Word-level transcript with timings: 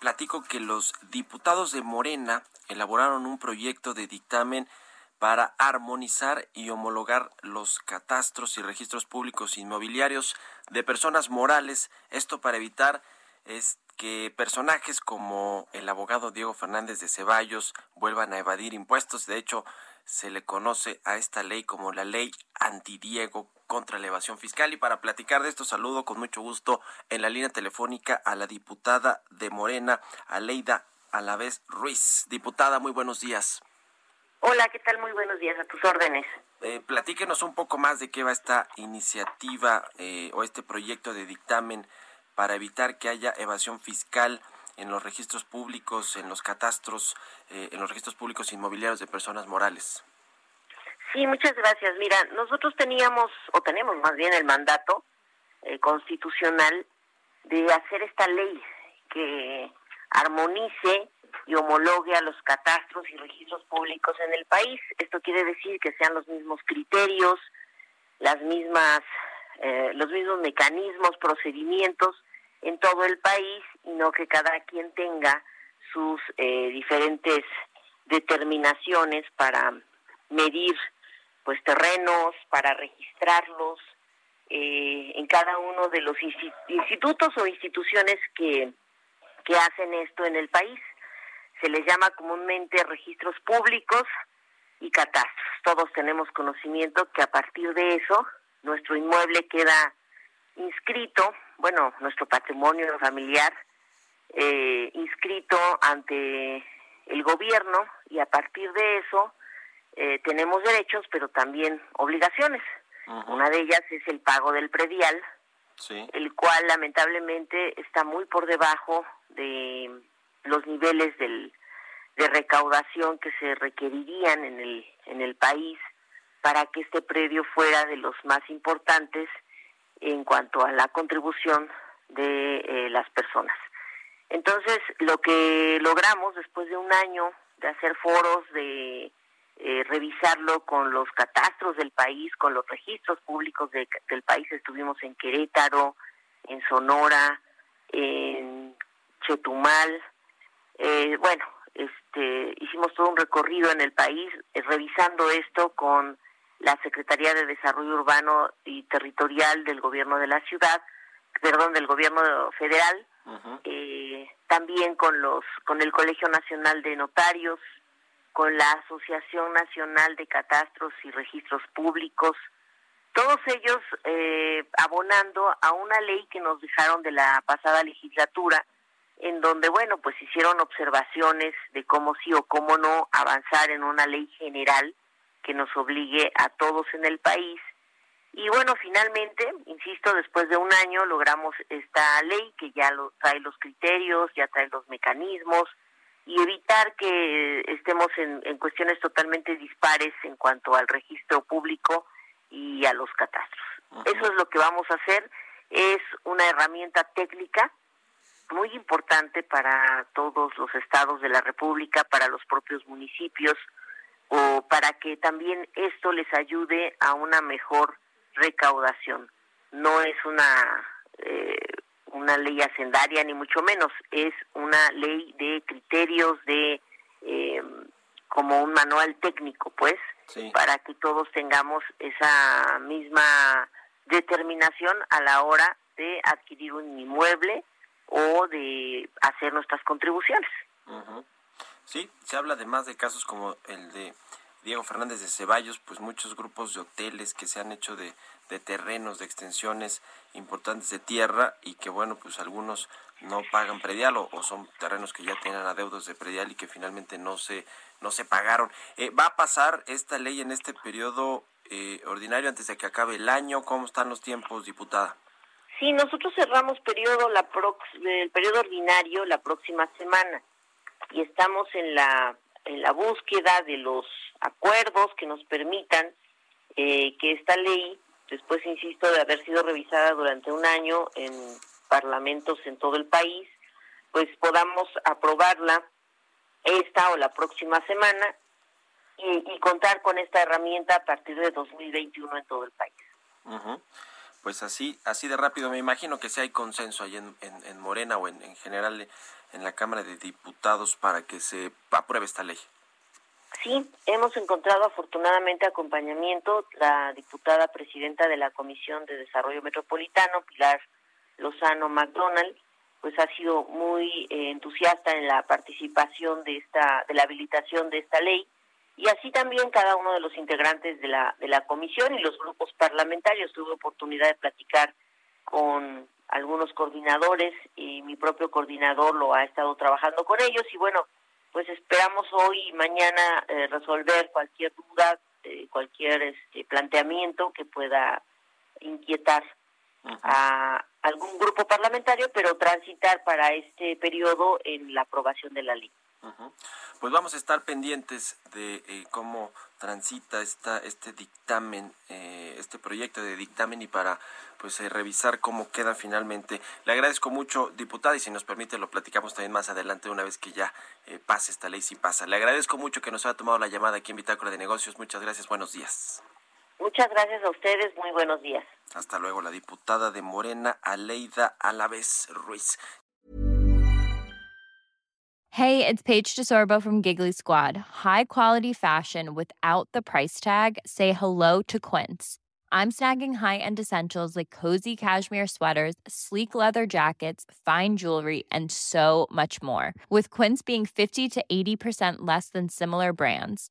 Platico 0.00 0.42
que 0.42 0.58
los 0.58 0.94
diputados 1.10 1.70
de 1.70 1.82
Morena 1.82 2.42
elaboraron 2.68 3.26
un 3.26 3.38
proyecto 3.38 3.94
de 3.94 4.06
dictamen 4.06 4.66
para 5.20 5.54
armonizar 5.58 6.48
y 6.54 6.70
homologar 6.70 7.30
los 7.42 7.78
catastros 7.80 8.56
y 8.56 8.62
registros 8.62 9.04
públicos 9.04 9.58
inmobiliarios 9.58 10.34
de 10.70 10.82
personas 10.82 11.28
morales. 11.28 11.90
Esto 12.08 12.40
para 12.40 12.56
evitar 12.56 13.02
es 13.44 13.78
que 14.00 14.32
personajes 14.34 14.98
como 14.98 15.68
el 15.74 15.86
abogado 15.86 16.30
Diego 16.30 16.54
Fernández 16.54 17.00
de 17.00 17.08
Ceballos 17.08 17.74
vuelvan 17.96 18.32
a 18.32 18.38
evadir 18.38 18.72
impuestos. 18.72 19.26
De 19.26 19.36
hecho, 19.36 19.66
se 20.06 20.30
le 20.30 20.42
conoce 20.42 21.02
a 21.04 21.16
esta 21.16 21.42
ley 21.42 21.64
como 21.64 21.92
la 21.92 22.06
ley 22.06 22.30
anti-Diego 22.58 23.50
contra 23.66 23.98
la 23.98 24.06
evasión 24.06 24.38
fiscal. 24.38 24.72
Y 24.72 24.78
para 24.78 25.02
platicar 25.02 25.42
de 25.42 25.50
esto, 25.50 25.66
saludo 25.66 26.06
con 26.06 26.18
mucho 26.18 26.40
gusto 26.40 26.80
en 27.10 27.20
la 27.20 27.28
línea 27.28 27.50
telefónica 27.50 28.14
a 28.24 28.36
la 28.36 28.46
diputada 28.46 29.22
de 29.28 29.50
Morena, 29.50 30.00
Aleida 30.28 30.86
Alavés 31.12 31.62
Ruiz. 31.68 32.24
Diputada, 32.30 32.78
muy 32.78 32.92
buenos 32.92 33.20
días. 33.20 33.60
Hola, 34.40 34.66
¿qué 34.72 34.78
tal? 34.78 34.98
Muy 34.98 35.12
buenos 35.12 35.38
días, 35.40 35.58
a 35.60 35.64
tus 35.64 35.84
órdenes. 35.84 36.24
Eh, 36.62 36.80
platíquenos 36.80 37.42
un 37.42 37.54
poco 37.54 37.76
más 37.76 38.00
de 38.00 38.10
qué 38.10 38.24
va 38.24 38.32
esta 38.32 38.66
iniciativa 38.76 39.86
eh, 39.98 40.30
o 40.32 40.42
este 40.42 40.62
proyecto 40.62 41.12
de 41.12 41.26
dictamen 41.26 41.86
para 42.40 42.54
evitar 42.54 42.96
que 42.96 43.10
haya 43.10 43.34
evasión 43.36 43.80
fiscal 43.80 44.40
en 44.78 44.90
los 44.90 45.02
registros 45.02 45.44
públicos, 45.44 46.16
en 46.16 46.26
los 46.30 46.40
catastros, 46.40 47.14
eh, 47.50 47.68
en 47.70 47.78
los 47.78 47.90
registros 47.90 48.14
públicos 48.14 48.50
inmobiliarios 48.54 48.98
de 48.98 49.06
personas 49.06 49.46
morales. 49.46 50.02
Sí, 51.12 51.26
muchas 51.26 51.54
gracias. 51.54 51.92
Mira, 51.98 52.16
nosotros 52.34 52.72
teníamos, 52.78 53.30
o 53.52 53.60
tenemos 53.60 53.94
más 53.98 54.16
bien 54.16 54.32
el 54.32 54.44
mandato 54.44 55.04
eh, 55.60 55.78
constitucional 55.80 56.86
de 57.44 57.66
hacer 57.74 58.04
esta 58.04 58.26
ley 58.26 58.62
que 59.10 59.70
armonice 60.08 61.10
y 61.46 61.54
homologue 61.56 62.14
a 62.14 62.22
los 62.22 62.40
catastros 62.44 63.04
y 63.10 63.18
registros 63.18 63.62
públicos 63.64 64.16
en 64.26 64.32
el 64.32 64.46
país. 64.46 64.80
Esto 64.96 65.20
quiere 65.20 65.44
decir 65.44 65.78
que 65.78 65.92
sean 65.98 66.14
los 66.14 66.26
mismos 66.26 66.58
criterios, 66.64 67.38
las 68.18 68.40
mismas, 68.40 69.02
eh, 69.58 69.90
los 69.92 70.08
mismos 70.08 70.40
mecanismos, 70.40 71.18
procedimientos 71.20 72.16
en 72.62 72.78
todo 72.78 73.04
el 73.04 73.18
país 73.18 73.62
y 73.84 73.90
no 73.90 74.12
que 74.12 74.26
cada 74.26 74.60
quien 74.64 74.92
tenga 74.92 75.42
sus 75.92 76.20
eh, 76.36 76.68
diferentes 76.68 77.44
determinaciones 78.06 79.24
para 79.36 79.72
medir 80.28 80.76
pues 81.44 81.62
terrenos, 81.64 82.34
para 82.48 82.74
registrarlos 82.74 83.80
eh, 84.50 85.12
en 85.14 85.26
cada 85.26 85.58
uno 85.58 85.88
de 85.88 86.00
los 86.00 86.16
institutos 86.22 87.28
o 87.36 87.46
instituciones 87.46 88.18
que, 88.34 88.72
que 89.44 89.56
hacen 89.56 89.94
esto 89.94 90.24
en 90.24 90.36
el 90.36 90.48
país. 90.48 90.78
Se 91.60 91.68
les 91.68 91.84
llama 91.86 92.10
comúnmente 92.10 92.82
registros 92.84 93.34
públicos 93.40 94.04
y 94.80 94.90
catastros. 94.90 95.48
Todos 95.62 95.92
tenemos 95.92 96.30
conocimiento 96.32 97.10
que 97.12 97.22
a 97.22 97.30
partir 97.30 97.72
de 97.74 97.96
eso 97.96 98.26
nuestro 98.62 98.96
inmueble 98.96 99.46
queda 99.48 99.94
inscrito, 100.56 101.34
bueno, 101.58 101.92
nuestro 102.00 102.26
patrimonio 102.26 102.98
familiar, 102.98 103.52
eh, 104.30 104.90
inscrito 104.94 105.56
ante 105.82 106.64
el 107.06 107.22
gobierno 107.22 107.78
y 108.08 108.18
a 108.18 108.26
partir 108.26 108.72
de 108.72 108.98
eso 108.98 109.32
eh, 109.96 110.20
tenemos 110.24 110.62
derechos, 110.62 111.04
pero 111.10 111.28
también 111.28 111.80
obligaciones. 111.94 112.62
Una 113.26 113.50
de 113.50 113.58
ellas 113.58 113.82
es 113.90 114.06
el 114.06 114.20
pago 114.20 114.52
del 114.52 114.70
predial, 114.70 115.20
el 116.12 116.32
cual 116.34 116.66
lamentablemente 116.68 117.80
está 117.80 118.04
muy 118.04 118.24
por 118.26 118.46
debajo 118.46 119.04
de 119.30 119.90
los 120.44 120.64
niveles 120.66 121.18
del, 121.18 121.52
de 122.16 122.28
recaudación 122.28 123.18
que 123.18 123.32
se 123.40 123.56
requerirían 123.56 124.44
en 124.44 124.60
el, 124.60 124.86
en 125.06 125.22
el 125.22 125.34
país 125.34 125.76
para 126.40 126.66
que 126.66 126.82
este 126.82 127.02
predio 127.02 127.42
fuera 127.52 127.84
de 127.86 127.96
los 127.96 128.14
más 128.24 128.40
importantes 128.48 129.28
en 130.00 130.24
cuanto 130.24 130.64
a 130.64 130.72
la 130.72 130.88
contribución 130.88 131.68
de 132.08 132.58
eh, 132.58 132.90
las 132.90 133.08
personas. 133.10 133.56
Entonces, 134.28 134.78
lo 134.98 135.18
que 135.18 135.78
logramos 135.80 136.34
después 136.34 136.68
de 136.68 136.76
un 136.76 136.92
año 136.92 137.30
de 137.58 137.68
hacer 137.68 137.96
foros, 137.96 138.50
de 138.52 139.12
eh, 139.56 139.84
revisarlo 139.84 140.60
con 140.60 140.92
los 140.92 141.10
catastros 141.12 141.76
del 141.76 141.90
país, 141.90 142.34
con 142.36 142.54
los 142.54 142.66
registros 142.66 143.20
públicos 143.22 143.70
del 143.70 144.22
país, 144.22 144.50
estuvimos 144.52 144.96
en 145.02 145.14
Querétaro, 145.16 145.96
en 146.44 146.62
Sonora, 146.68 147.40
en 147.92 148.74
Chetumal, 149.26 150.02
eh, 150.78 151.16
bueno, 151.18 151.44
este, 151.74 152.54
hicimos 152.58 152.94
todo 152.94 153.10
un 153.10 153.16
recorrido 153.16 153.70
en 153.70 153.82
el 153.82 153.92
país 153.92 154.32
revisando 154.54 155.30
esto 155.30 155.70
con 155.74 156.16
la 156.60 156.78
Secretaría 156.82 157.34
de 157.34 157.46
Desarrollo 157.46 157.94
Urbano 157.94 158.50
y 158.64 158.82
Territorial 158.84 159.64
del 159.64 159.80
Gobierno 159.80 160.18
de 160.18 160.26
la 160.26 160.40
Ciudad, 160.42 160.80
perdón, 161.40 161.72
del 161.72 161.86
Gobierno 161.86 162.20
Federal, 162.58 163.06
eh, 163.64 164.28
también 164.46 164.94
con 164.94 165.20
los, 165.20 165.44
con 165.64 165.80
el 165.80 165.92
Colegio 165.92 166.28
Nacional 166.28 166.82
de 166.82 166.96
Notarios, 166.96 167.58
con 168.32 168.56
la 168.56 168.72
Asociación 168.72 169.52
Nacional 169.52 170.16
de 170.16 170.26
Catastros 170.26 170.92
y 171.04 171.10
Registros 171.10 171.62
Públicos, 171.74 172.36
todos 173.12 173.38
ellos 173.46 173.80
eh, 174.04 174.64
abonando 174.78 175.48
a 175.60 175.72
una 175.72 176.00
ley 176.00 176.26
que 176.30 176.40
nos 176.40 176.60
dejaron 176.60 177.02
de 177.02 177.10
la 177.10 177.42
pasada 177.44 177.82
legislatura, 177.82 178.64
en 179.18 179.40
donde, 179.40 179.68
bueno, 179.68 179.98
pues 179.98 180.14
hicieron 180.22 180.60
observaciones 180.60 181.54
de 181.72 181.84
cómo 181.84 182.14
sí 182.22 182.32
o 182.32 182.42
cómo 182.44 182.78
no 182.78 183.08
avanzar 183.12 183.70
en 183.70 183.82
una 183.82 184.06
ley 184.06 184.26
general 184.38 184.94
que 185.42 185.54
nos 185.54 185.74
obligue 185.76 186.32
a 186.36 186.48
todos 186.50 186.86
en 186.94 187.04
el 187.04 187.18
país. 187.18 187.60
Y 188.32 188.48
bueno, 188.48 188.74
finalmente, 188.80 189.52
insisto, 189.66 190.14
después 190.14 190.48
de 190.48 190.56
un 190.56 190.72
año 190.72 191.04
logramos 191.06 191.54
esta 191.68 192.22
ley 192.22 192.54
que 192.58 192.70
ya 192.72 192.90
lo, 192.92 193.12
trae 193.20 193.40
los 193.40 193.56
criterios, 193.58 194.30
ya 194.36 194.46
trae 194.48 194.68
los 194.68 194.88
mecanismos 194.88 195.64
y 196.26 196.40
evitar 196.40 196.94
que 196.94 197.60
estemos 197.66 198.06
en, 198.16 198.40
en 198.44 198.58
cuestiones 198.58 199.00
totalmente 199.00 199.56
dispares 199.56 200.14
en 200.22 200.36
cuanto 200.36 200.74
al 200.76 200.86
registro 200.86 201.42
público 201.42 202.06
y 202.50 202.84
a 202.86 202.92
los 202.92 203.10
catastros. 203.14 203.66
Eso 204.04 204.24
es 204.24 204.34
lo 204.38 204.48
que 204.48 204.58
vamos 204.58 204.86
a 204.90 204.94
hacer. 204.94 205.28
Es 205.70 205.98
una 206.24 206.48
herramienta 206.48 207.04
técnica 207.14 207.72
muy 208.50 208.68
importante 208.74 209.42
para 209.42 210.06
todos 210.14 210.56
los 210.58 210.74
estados 210.74 211.20
de 211.20 211.28
la 211.28 211.40
República, 211.40 212.04
para 212.04 212.28
los 212.28 212.44
propios 212.46 212.86
municipios, 212.86 213.56
o 214.30 214.62
para 214.62 214.92
que 214.94 215.16
también 215.18 215.68
esto 215.74 216.12
les 216.12 216.26
ayude 216.34 216.96
a 217.00 217.14
una 217.14 217.40
mejor 217.42 217.98
recaudación. 218.34 219.30
No 219.72 220.00
es 220.00 220.16
una 220.24 220.86
eh, 221.18 221.58
una 222.12 222.36
ley 222.38 222.60
hacendaria 222.60 223.22
ni 223.24 223.34
mucho 223.34 223.62
menos, 223.62 223.92
es 224.10 224.32
una 224.54 224.90
ley 224.92 225.34
de 225.38 225.62
criterios 225.66 226.44
de 226.44 226.80
eh, 227.22 227.62
como 228.28 228.62
un 228.62 228.72
manual 228.72 229.14
técnico, 229.16 229.70
pues, 229.70 229.96
para 230.52 230.78
que 230.78 230.94
todos 230.94 231.28
tengamos 231.32 231.82
esa 231.98 232.78
misma 232.80 233.68
determinación 234.06 234.96
a 235.10 235.20
la 235.22 235.42
hora 235.42 235.76
de 235.96 236.20
adquirir 236.24 236.72
un 236.72 236.98
inmueble 236.98 237.64
o 238.06 238.46
de 238.48 239.08
hacer 239.22 239.52
nuestras 239.52 239.82
contribuciones. 239.82 240.50
Sí, 241.90 242.08
se 242.22 242.36
habla 242.36 242.54
además 242.54 242.86
de 242.86 242.96
casos 242.96 243.24
como 243.24 243.56
el 243.66 243.90
de 243.90 244.14
Diego 244.62 244.84
Fernández 244.84 245.20
de 245.22 245.26
Ceballos, 245.26 245.80
pues 245.80 245.98
muchos 245.98 246.36
grupos 246.36 246.72
de 246.72 246.82
hoteles 246.82 247.34
que 247.34 247.48
se 247.48 247.58
han 247.58 247.72
hecho 247.72 247.96
de, 247.96 248.14
terrenos, 248.60 249.18
de 249.18 249.24
extensiones 249.24 250.00
importantes 250.34 250.88
de 250.90 251.00
tierra 251.00 251.56
y 251.62 251.74
que 251.74 251.90
bueno, 251.90 252.14
pues 252.14 252.38
algunos 252.38 252.88
no 253.22 253.42
pagan 253.50 253.80
predial 253.80 254.16
o, 254.18 254.28
son 254.44 254.68
terrenos 254.78 255.12
que 255.12 255.24
ya 255.24 255.34
tienen 255.42 255.62
adeudos 255.62 256.06
de 256.06 256.14
predial 256.14 256.52
y 256.52 256.54
que 256.54 256.68
finalmente 256.68 257.18
no 257.18 257.36
se, 257.36 257.66
no 258.00 258.12
se 258.12 258.24
pagaron. 258.24 258.70
Eh, 258.96 259.10
¿Va 259.10 259.26
a 259.26 259.34
pasar 259.34 259.82
esta 259.88 260.16
ley 260.20 260.40
en 260.40 260.52
este 260.52 260.72
periodo 260.72 261.42
eh, 261.70 262.00
ordinario 262.06 262.48
antes 262.48 262.68
de 262.68 262.76
que 262.76 262.86
acabe 262.86 263.16
el 263.16 263.28
año? 263.28 263.64
¿Cómo 263.64 263.86
están 263.86 264.08
los 264.08 264.20
tiempos, 264.20 264.64
diputada? 264.64 265.16
Sí, 265.80 265.90
nosotros 265.90 266.32
cerramos 266.36 266.78
periodo 266.82 267.28
la 267.30 267.44
el 267.94 268.30
periodo 268.30 268.60
ordinario 268.60 269.24
la 269.24 269.38
próxima 269.38 269.90
semana 269.98 270.40
y 271.12 271.22
estamos 271.22 271.68
en 271.74 271.94
la 271.94 272.36
en 272.64 272.82
la 272.82 272.92
búsqueda 272.92 273.62
de 273.62 273.78
los 273.78 274.06
acuerdos 274.40 275.10
que 275.16 275.26
nos 275.26 275.42
permitan 275.44 276.14
eh, 276.76 277.16
que 277.18 277.32
esta 277.32 277.56
ley, 277.56 277.98
después 278.28 278.64
insisto 278.64 279.10
de 279.10 279.20
haber 279.20 279.44
sido 279.44 279.62
revisada 279.62 280.12
durante 280.12 280.52
un 280.52 280.64
año 280.64 281.06
en 281.14 281.32
parlamentos 281.88 282.58
en 282.64 282.76
todo 282.76 282.96
el 282.96 283.06
país, 283.06 283.48
pues 284.12 284.28
podamos 284.38 284.88
aprobarla 285.04 285.82
esta 286.64 287.10
o 287.10 287.16
la 287.16 287.32
próxima 287.32 287.84
semana 287.86 288.34
y, 289.18 289.58
contar 289.60 290.00
con 290.00 290.16
esta 290.18 290.42
herramienta 290.42 290.96
a 290.96 291.04
partir 291.04 291.38
de 291.38 291.50
2021 291.50 292.38
en 292.38 292.44
todo 292.46 292.64
el 292.64 292.70
país. 292.70 292.94
Pues 294.42 294.62
así, 294.62 294.98
así 295.04 295.28
de 295.28 295.36
rápido, 295.36 295.68
me 295.68 295.76
imagino 295.76 296.18
que 296.18 296.30
si 296.30 296.40
hay 296.40 296.48
consenso 296.48 297.04
ahí 297.04 297.16
en, 297.16 297.36
en, 297.42 297.80
Morena 297.80 298.16
o 298.16 298.28
en, 298.28 298.40
en 298.42 298.56
general 298.56 299.06
en 299.52 299.64
la 299.64 299.72
Cámara 299.72 300.02
de 300.02 300.16
Diputados 300.16 300.96
para 300.96 301.22
que 301.22 301.40
se 301.40 301.72
apruebe 301.90 302.26
esta 302.26 302.42
ley. 302.42 302.58
Sí, 303.62 303.90
hemos 304.06 304.36
encontrado 304.36 304.84
afortunadamente 304.84 305.66
acompañamiento. 305.66 306.66
La 306.78 307.12
diputada 307.12 307.68
presidenta 307.68 308.28
de 308.28 308.36
la 308.36 308.50
Comisión 308.50 309.04
de 309.06 309.16
Desarrollo 309.16 309.60
Metropolitano, 309.60 310.42
Pilar 310.42 310.80
Lozano 311.36 311.88
McDonald, 311.88 312.56
pues 313.00 313.18
ha 313.18 313.26
sido 313.36 313.64
muy 313.64 314.26
eh, 314.30 314.50
entusiasta 314.50 315.12
en 315.12 315.26
la 315.26 315.42
participación 315.42 316.44
de 316.44 316.58
esta 316.58 317.04
de 317.08 317.14
la 317.14 317.22
habilitación 317.22 317.90
de 317.90 317.98
esta 317.98 318.20
ley 318.20 318.46
y 318.96 319.08
así 319.08 319.30
también 319.30 319.70
cada 319.70 319.96
uno 319.96 320.12
de 320.12 320.20
los 320.20 320.36
integrantes 320.36 321.00
de 321.00 321.08
la 321.08 321.34
de 321.38 321.48
la 321.48 321.66
comisión 321.66 322.14
y 322.14 322.22
los 322.22 322.38
grupos 322.38 322.72
parlamentarios 322.74 323.52
tuve 323.52 323.72
oportunidad 323.72 324.28
de 324.28 324.34
platicar 324.34 324.94
con 325.44 326.06
algunos 326.30 326.72
coordinadores 326.72 327.52
y 327.76 328.02
mi 328.02 328.16
propio 328.16 328.50
coordinador 328.50 329.14
lo 329.14 329.34
ha 329.34 329.44
estado 329.44 329.74
trabajando 329.74 330.24
con 330.24 330.40
ellos 330.40 330.64
y 330.72 330.76
bueno 330.76 331.06
pues 331.52 331.68
esperamos 331.68 332.26
hoy 332.32 332.68
y 332.68 332.72
mañana 332.72 333.44
eh, 333.48 333.66
resolver 333.66 334.30
cualquier 334.32 334.72
duda 334.74 335.18
eh, 335.42 335.66
cualquier 335.70 336.22
este 336.22 336.64
planteamiento 336.64 337.52
que 337.52 337.64
pueda 337.64 338.22
inquietar 338.80 339.42
a 340.04 340.84
algún 341.02 341.38
grupo 341.38 341.66
parlamentario, 341.66 342.30
pero 342.32 342.56
transitar 342.56 343.22
para 343.24 343.52
este 343.54 343.96
periodo 343.96 344.58
en 344.64 344.94
la 344.94 345.02
aprobación 345.02 345.54
de 345.54 345.62
la 345.62 345.74
ley. 345.74 345.92
Pues 347.00 347.14
vamos 347.14 347.32
a 347.32 347.38
estar 347.38 347.64
pendientes 347.64 348.36
de 348.52 348.82
eh, 348.86 349.06
cómo 349.10 349.52
transita 349.78 350.42
esta, 350.42 350.76
este 350.78 351.14
dictamen, 351.14 351.94
eh, 352.10 352.56
este 352.58 352.78
proyecto 352.78 353.22
de 353.22 353.36
dictamen 353.36 353.80
y 353.80 353.86
para 353.86 354.20
pues 354.58 354.78
eh, 354.80 354.90
revisar 354.90 355.40
cómo 355.40 355.70
queda 355.70 355.94
finalmente. 355.94 356.60
Le 356.84 356.92
agradezco 356.92 357.30
mucho, 357.30 357.72
diputada, 357.74 358.16
y 358.16 358.20
si 358.20 358.30
nos 358.30 358.44
permite 358.44 358.76
lo 358.76 358.90
platicamos 358.90 359.32
también 359.32 359.52
más 359.52 359.70
adelante 359.70 360.10
una 360.10 360.24
vez 360.24 360.36
que 360.36 360.52
ya 360.52 360.74
pase 361.24 361.52
esta 361.52 361.70
ley, 361.70 361.80
si 361.80 361.94
pasa. 361.94 362.26
Le 362.26 362.36
agradezco 362.36 362.76
mucho 362.76 363.00
que 363.00 363.10
nos 363.10 363.24
haya 363.24 363.34
tomado 363.34 363.58
la 363.58 363.68
llamada 363.68 363.96
aquí 363.96 364.12
en 364.12 364.16
Bitácora 364.16 364.50
de 364.50 364.58
Negocios. 364.58 364.98
Muchas 364.98 365.22
gracias, 365.22 365.48
buenos 365.48 365.72
días. 365.72 366.22
Muchas 366.80 367.08
gracias 367.10 367.44
a 367.44 367.50
ustedes, 367.50 367.94
muy 367.96 368.10
buenos 368.12 368.40
días. 368.40 368.64
Hasta 368.94 369.18
luego, 369.18 369.42
la 369.42 369.50
diputada 369.50 370.10
de 370.10 370.22
Morena, 370.22 370.78
Aleida 370.82 371.54
Alavés 371.60 372.26
Ruiz. 372.30 372.78
Hey, 375.50 375.86
it's 375.86 376.00
Paige 376.00 376.36
DeSorbo 376.36 376.80
from 376.80 377.02
Giggly 377.02 377.32
Squad. 377.32 377.76
High 377.76 378.24
quality 378.24 378.72
fashion 378.72 379.34
without 379.34 379.88
the 379.92 380.00
price 380.00 380.40
tag. 380.40 380.78
Say 380.86 381.12
hello 381.12 381.60
to 381.62 381.78
Quince. 381.78 382.38
I'm 382.72 382.92
snagging 382.92 383.34
high-end 383.36 383.80
essentials 383.80 384.36
like 384.36 384.50
cozy 384.50 384.94
cashmere 384.94 385.48
sweaters, 385.48 385.96
sleek 386.06 386.54
leather 386.54 386.86
jackets, 386.86 387.44
fine 387.64 387.96
jewelry, 387.96 388.44
and 388.50 388.70
so 388.70 389.26
much 389.30 389.60
more. 389.60 389.92
With 390.08 390.30
Quince 390.30 390.62
being 390.62 390.86
50 390.86 391.28
to 391.30 391.44
80% 391.50 392.18
less 392.20 392.48
than 392.50 392.68
similar 392.68 393.12
brands 393.12 393.70